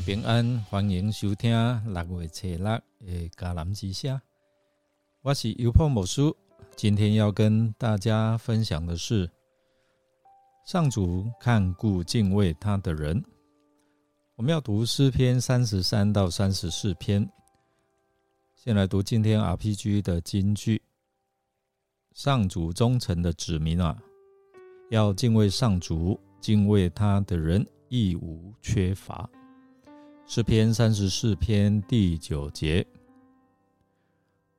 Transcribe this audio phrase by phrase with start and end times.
[0.00, 1.50] 平安，欢迎收听
[1.92, 2.82] 六月七日的
[3.36, 4.20] 迦南之声。
[5.22, 6.36] 我是优破某书，
[6.76, 9.28] 今天要跟大家分享的是
[10.64, 13.22] 上主看顾敬畏他的人。
[14.36, 17.28] 我们要读诗篇三十三到三十四篇。
[18.54, 20.80] 先来读今天 RPG 的金句：
[22.12, 23.98] 上主忠诚的子民啊，
[24.90, 29.28] 要敬畏上主，敬畏他的人亦无缺乏。
[30.30, 32.86] 诗篇三十四篇第九节，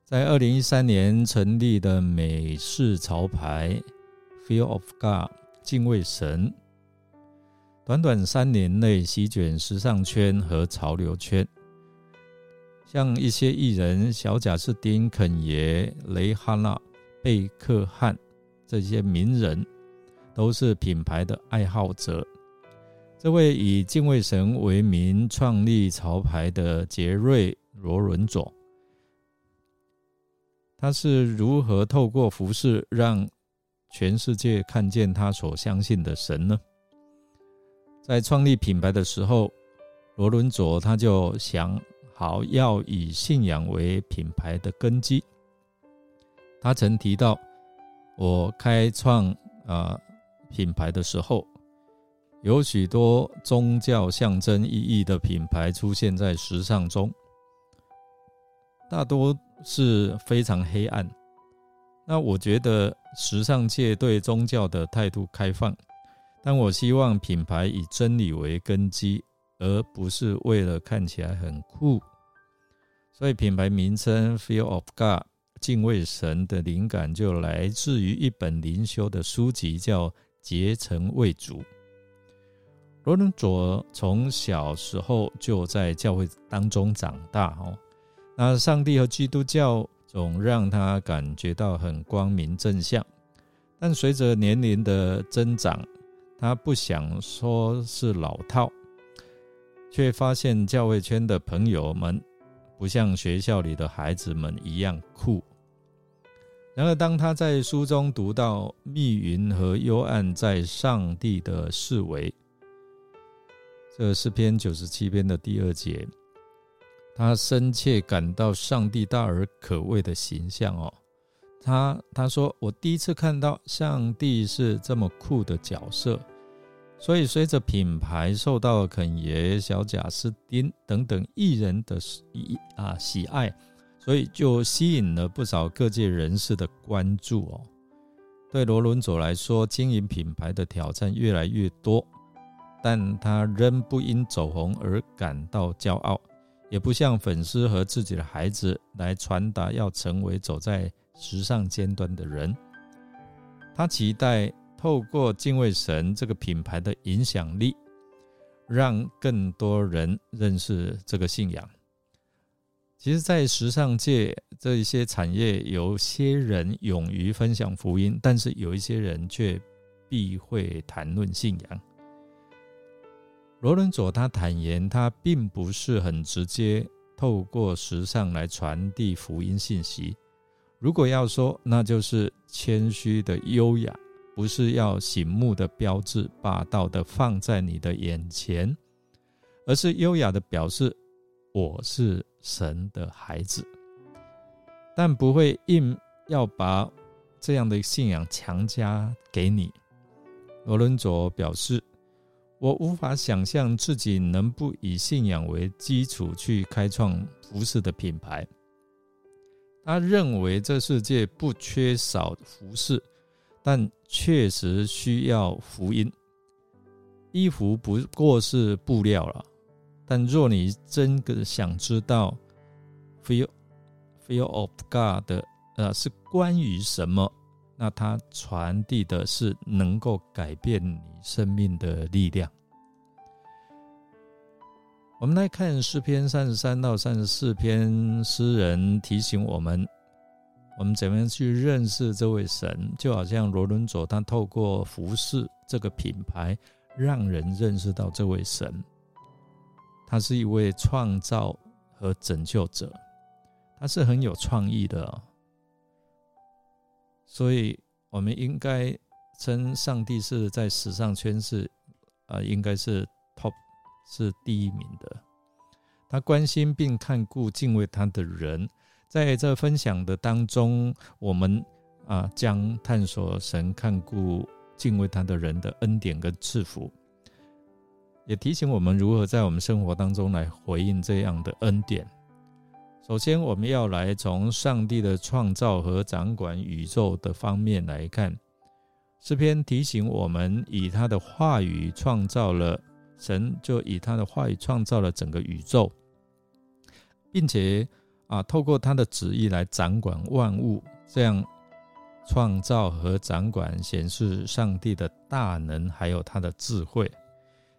[0.04, 3.80] 在二零一三年成立的美式潮牌
[4.48, 5.30] “Fear of God”
[5.62, 6.52] 敬畏神，
[7.86, 11.46] 短短三年内席卷时尚圈和潮流圈。
[12.84, 16.76] 像一些艺人小贾斯汀、肯爷、雷哈娜、
[17.22, 18.18] 贝克汉
[18.66, 19.64] 这些名人，
[20.34, 22.26] 都是品牌的爱好者。
[23.22, 28.50] 这位以敬畏神为名创立潮牌的杰瑞·罗伦佐，
[30.78, 33.28] 他是如何透过服饰让
[33.92, 36.58] 全世界看见他所相信的神呢？
[38.00, 39.52] 在创立品牌的时候，
[40.16, 41.78] 罗伦佐他就想
[42.14, 45.22] 好要以信仰为品牌的根基。
[46.58, 47.38] 他曾提到，
[48.16, 49.30] 我开创
[49.66, 50.00] 啊
[50.48, 51.46] 品牌的时候。
[52.42, 57.12] 有许多宗教象征意义的品牌出现在时尚中，
[58.88, 61.08] 大多是非常黑暗。
[62.06, 65.76] 那我觉得时尚界对宗教的态度开放，
[66.42, 69.22] 但我希望品牌以真理为根基，
[69.58, 72.00] 而不是为了看起来很酷。
[73.12, 75.22] 所以品牌名称 “Fear of God”
[75.60, 80.08] 敬畏神的灵感就来自于一本灵修的书籍，叫
[80.40, 81.58] 《结成为主》。
[83.04, 87.76] 罗伦佐从小时候就在教会当中长大哦，
[88.36, 93.04] 那上帝和基督教总让他感觉到很光明正向，
[93.78, 95.82] 但随着年龄的增长，
[96.38, 98.70] 他不想说是老套，
[99.90, 102.22] 却发现教会圈的朋友们
[102.78, 105.42] 不像学校里的孩子们一样酷。
[106.74, 112.32] 然而，当他在书中读到密云和幽暗在上帝的视为。
[113.98, 116.06] 这诗篇九十七篇的第二节，
[117.16, 120.92] 他深切感到上帝大而可畏的形象哦。
[121.60, 126.18] 他他说：“我第一次看到上帝是这么酷的角色。”
[126.98, 131.98] 所以，随着品牌受到肯爷、小贾斯汀等等艺人的
[132.76, 133.52] 啊喜爱，
[133.98, 137.60] 所以就吸引了不少各界人士的关注哦。
[138.52, 142.06] 对罗伦佐来说，经营品牌的挑战越来越多。
[142.82, 146.20] 但他仍不因走红而感到骄傲，
[146.68, 152.56] 也不向粉丝和自己的孩子来传达要成为走在时尚尖端的人。
[153.74, 157.76] 他期待透过敬畏神这个品牌的影响力，
[158.66, 161.68] 让更多人认识这个信仰。
[162.96, 169.58] 其实，在时尚界这一些产业，有些人勇于分享福音，但是有一些人却
[170.06, 171.80] 避讳谈论信仰。
[173.60, 180.16] 罗伦佐他坦言，他并不是很直接透过时尚来传递福音信息。
[180.78, 183.94] 如果要说，那就是谦虚的优雅，
[184.34, 188.74] 不是要醒目的标志、霸道的放在你的眼前，
[189.66, 190.96] 而是优雅的表示
[191.52, 193.62] 我是神的孩子，
[194.96, 195.94] 但不会硬
[196.28, 196.90] 要把
[197.38, 199.70] 这样的信仰强加给你。
[200.64, 201.84] 罗伦佐表示。
[202.60, 208.46] 我无法想象自己能不以信仰为基础去开创服饰的品牌。
[209.82, 213.02] 他认为这世界不缺少服饰，
[213.62, 216.12] 但确实需要福音。
[217.32, 219.42] 衣服不过是布料了，
[220.04, 222.36] 但若你真的想知道
[223.24, 223.48] “feel
[224.28, 225.42] feel of God” 的
[225.78, 227.32] 呃是关于什么？
[227.82, 232.46] 那它传递的是能够改变你生命的力量。
[235.18, 239.88] 我们来看诗篇三十三到三十四篇，诗人提醒我们，
[240.78, 242.92] 我们怎么样去认识这位神？
[242.98, 246.54] 就好像罗伦佐他透过服饰这个品牌，
[246.98, 248.84] 让人认识到这位神，
[250.06, 251.58] 他是一位创造
[251.94, 252.92] 和拯救者，
[253.78, 255.22] 他是很有创意的。
[257.32, 257.78] 所以，
[258.10, 258.92] 我们应该
[259.38, 261.70] 称上帝是在时尚圈是，
[262.26, 263.06] 啊，应该是
[263.36, 263.52] top
[264.04, 265.16] 是第一名的
[266.08, 268.68] 他关心并看顾敬畏他的人。
[269.06, 271.64] 在这分享的当中，我们
[272.08, 274.44] 啊将探索神看顾
[274.76, 276.92] 敬畏他的人的恩典跟赐福，
[278.26, 282.04] 也提醒我们如何在我们生活当中来回应这样的恩典。
[283.10, 288.32] 首先，我们要来从上帝的创造和掌管宇宙的方面来看。
[289.18, 292.80] 诗篇提醒我们，以他的话语创造了
[293.18, 295.90] 神，就以他的话语创造了整个宇宙，
[297.32, 297.84] 并且
[298.28, 301.44] 啊，透过他的旨意来掌管万物，这样
[302.28, 307.10] 创造和掌管显示上帝的大能，还有他的智慧。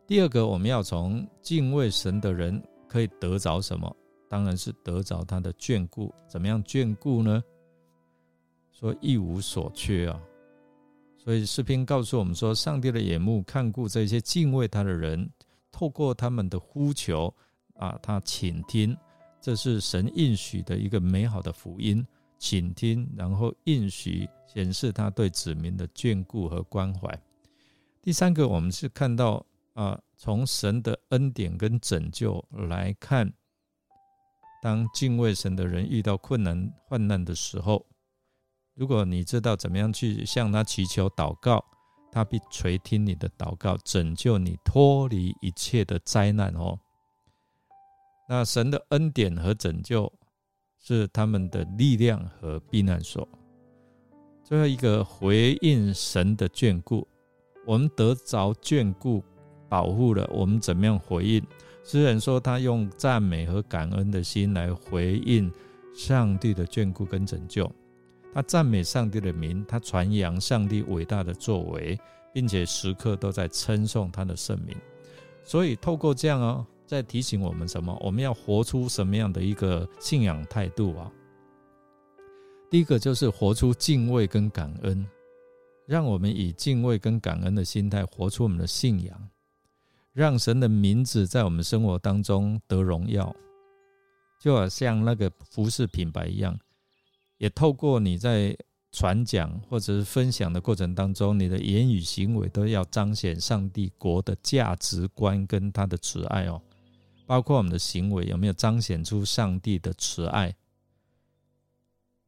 [0.05, 3.95] 第二个，我们要从敬畏神的人可以得着什么？
[4.31, 7.43] 当然是得着他的眷顾，怎么样眷顾呢？
[8.71, 10.17] 说一无所缺啊！
[11.17, 15.29] 所以诗篇告诉我们说，上帝的眼目看顾这些敬畏他的人，
[15.69, 17.35] 透过他们的呼求
[17.75, 18.95] 啊，他倾听，
[19.41, 22.07] 这是神应许的一个美好的福音。
[22.39, 27.21] 倾听，然后应许显示他对子民的眷顾和关怀。
[28.01, 33.29] 第三个，我们是看到啊，从神的恩典跟拯救来看。
[34.61, 37.83] 当敬畏神的人遇到困难患难的时候，
[38.75, 41.63] 如果你知道怎么样去向他祈求祷告，
[42.11, 46.79] 他必垂听你的祷告，拯救你脱离一切的灾难哦。
[48.29, 50.11] 那神的恩典和拯救
[50.79, 53.27] 是他们的力量和避难所。
[54.43, 57.07] 最后一个回应神的眷顾，
[57.65, 59.23] 我们得着眷顾
[59.67, 61.45] 保护了，我们怎么样回应？
[61.83, 65.51] 诗人说：“他用赞美和感恩的心来回应
[65.93, 67.69] 上帝的眷顾跟拯救。
[68.33, 71.99] 他赞美上帝的名，他传扬上帝伟大的作为，
[72.33, 74.75] 并且时刻都在称颂他的圣名。
[75.43, 77.97] 所以，透过这样哦，在提醒我们什么？
[77.99, 81.11] 我们要活出什么样的一个信仰态度啊？
[82.69, 85.05] 第一个就是活出敬畏跟感恩，
[85.87, 89.19] 让我们以敬畏跟感恩的心态活出我们的信仰。”
[90.13, 93.33] 让神的名字在我们生活当中得荣耀，
[94.41, 96.59] 就好像那个服饰品牌一样，
[97.37, 98.57] 也透过你在
[98.91, 106.61] 传讲或者是分享的过程当中，你的言语行为都要彰显上帝国的价值观跟他的慈爱哦。
[107.25, 110.53] 包括我们的行为有没有彰显出上帝的慈爱？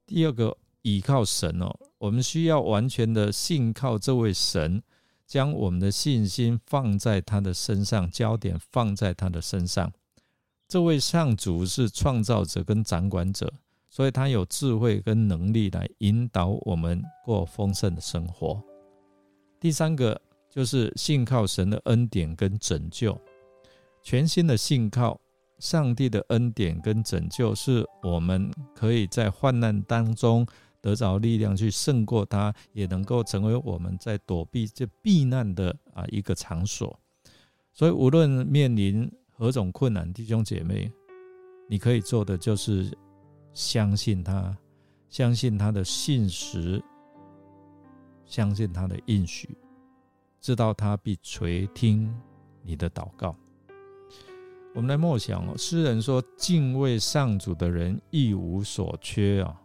[0.05, 4.81] 第二个，依靠神哦，我们需要完全的信靠这位神。
[5.25, 9.91] 将我们的信心放在他的身上，焦点放在他的身上。
[10.67, 13.51] 这位上主是创造者跟掌管者，
[13.89, 18.61] 所以他有智慧跟能力来引导我们过丰盛的生活。
[19.59, 23.19] 第三个就是信靠神的恩典跟拯救，
[24.01, 25.19] 全新的信靠
[25.59, 30.45] 上帝的恩典跟拯救，是我们可以在患难当中。
[30.83, 36.99] 得着力量去胜过它，也能够成为我们在躲避这避难的啊一个场所。
[37.71, 40.91] 所以，无论面临何种困难，弟兄姐妹，
[41.69, 42.91] 你可以做的就是
[43.53, 44.55] 相信他，
[45.07, 46.83] 相信他的信实，
[48.25, 49.57] 相信他的应许，
[50.41, 52.13] 知道他必垂听
[52.61, 53.33] 你的祷告。
[54.75, 59.59] 我们来默想哦，诗人说：“敬畏上主的人一无所缺啊。”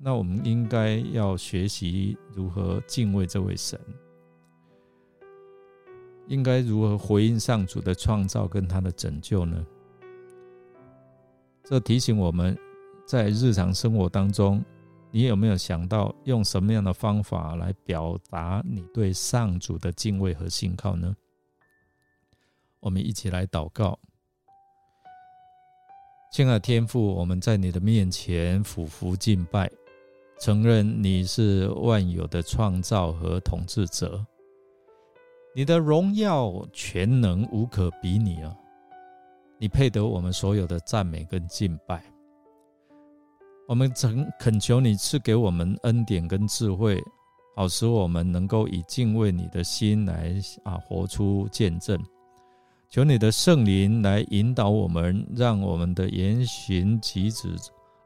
[0.00, 3.78] 那我们应该要学习如何敬畏这位神，
[6.28, 9.66] 应该如何回应上主的创造跟他的拯救呢？
[11.64, 12.56] 这提醒我们
[13.04, 14.64] 在日常生活当中，
[15.10, 21.16] 你有没有想到用什么样的方法来表达你对上主的敬畏和信靠呢？
[22.78, 23.98] 我们一起来祷告，
[26.32, 29.68] 亲爱的天父，我们在你的面前俯伏敬拜。
[30.38, 34.24] 承认你是万有的创造和统治者，
[35.52, 38.54] 你的荣耀全能无可比拟啊！
[39.58, 42.00] 你配得我们所有的赞美跟敬拜。
[43.66, 47.02] 我们诚恳求你赐给我们恩典跟智慧，
[47.56, 52.00] 好使我们能够以敬畏你的心来啊活出见证。
[52.88, 57.48] 求你的圣灵来引导我们，让我们的言行举止。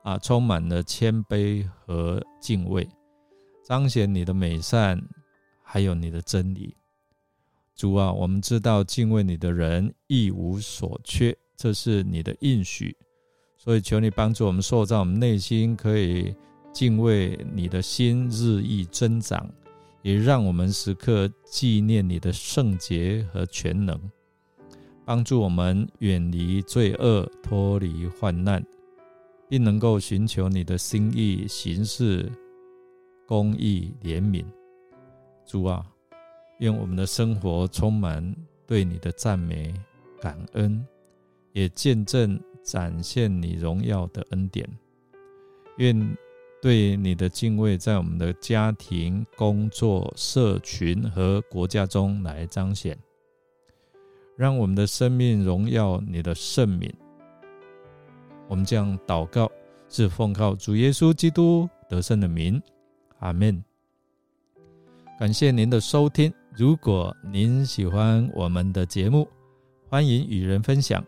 [0.02, 2.88] 啊，充满了谦卑和敬畏，
[3.64, 5.00] 彰显你的美善，
[5.62, 6.76] 还有你的真理。
[7.74, 12.96] 主啊，我们知道敬畏你的人一无所缺，这是你的应许。
[13.56, 16.34] 所以求你帮助我们塑造我们内心，可以
[16.72, 19.48] 敬畏你的心日益增长，
[20.02, 23.98] 也让我们时刻纪念你的圣洁和全能。
[25.04, 28.64] 帮助我们远离罪恶，脱离患难，
[29.52, 32.26] 并能够寻求你的心意，行事
[33.28, 34.42] 公义、怜悯。
[35.44, 35.84] 主啊，
[36.60, 38.34] 愿我们的生活充满
[38.66, 39.74] 对你的赞美、
[40.22, 40.82] 感恩，
[41.52, 44.66] 也见证展现你荣耀的恩典。
[45.76, 46.16] 愿
[46.62, 52.98] 对你的敬畏在我们的家庭、工作、社群和国家中来彰显。
[54.34, 56.90] 让我们的生命荣耀你的圣名。
[58.52, 59.50] 我们将祷告，
[59.88, 62.62] 是奉靠主耶稣基督得胜的名。
[63.20, 63.64] 阿门。
[65.18, 66.30] 感谢您的收听。
[66.54, 69.26] 如果您喜欢我们的节目，
[69.88, 71.02] 欢迎与人分享。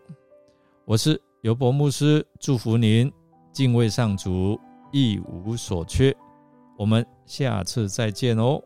[0.85, 3.13] 我是尤伯牧师，祝福您
[3.51, 4.59] 敬畏上主，
[4.91, 6.11] 一无所缺。
[6.79, 8.59] 我们下次再见哦。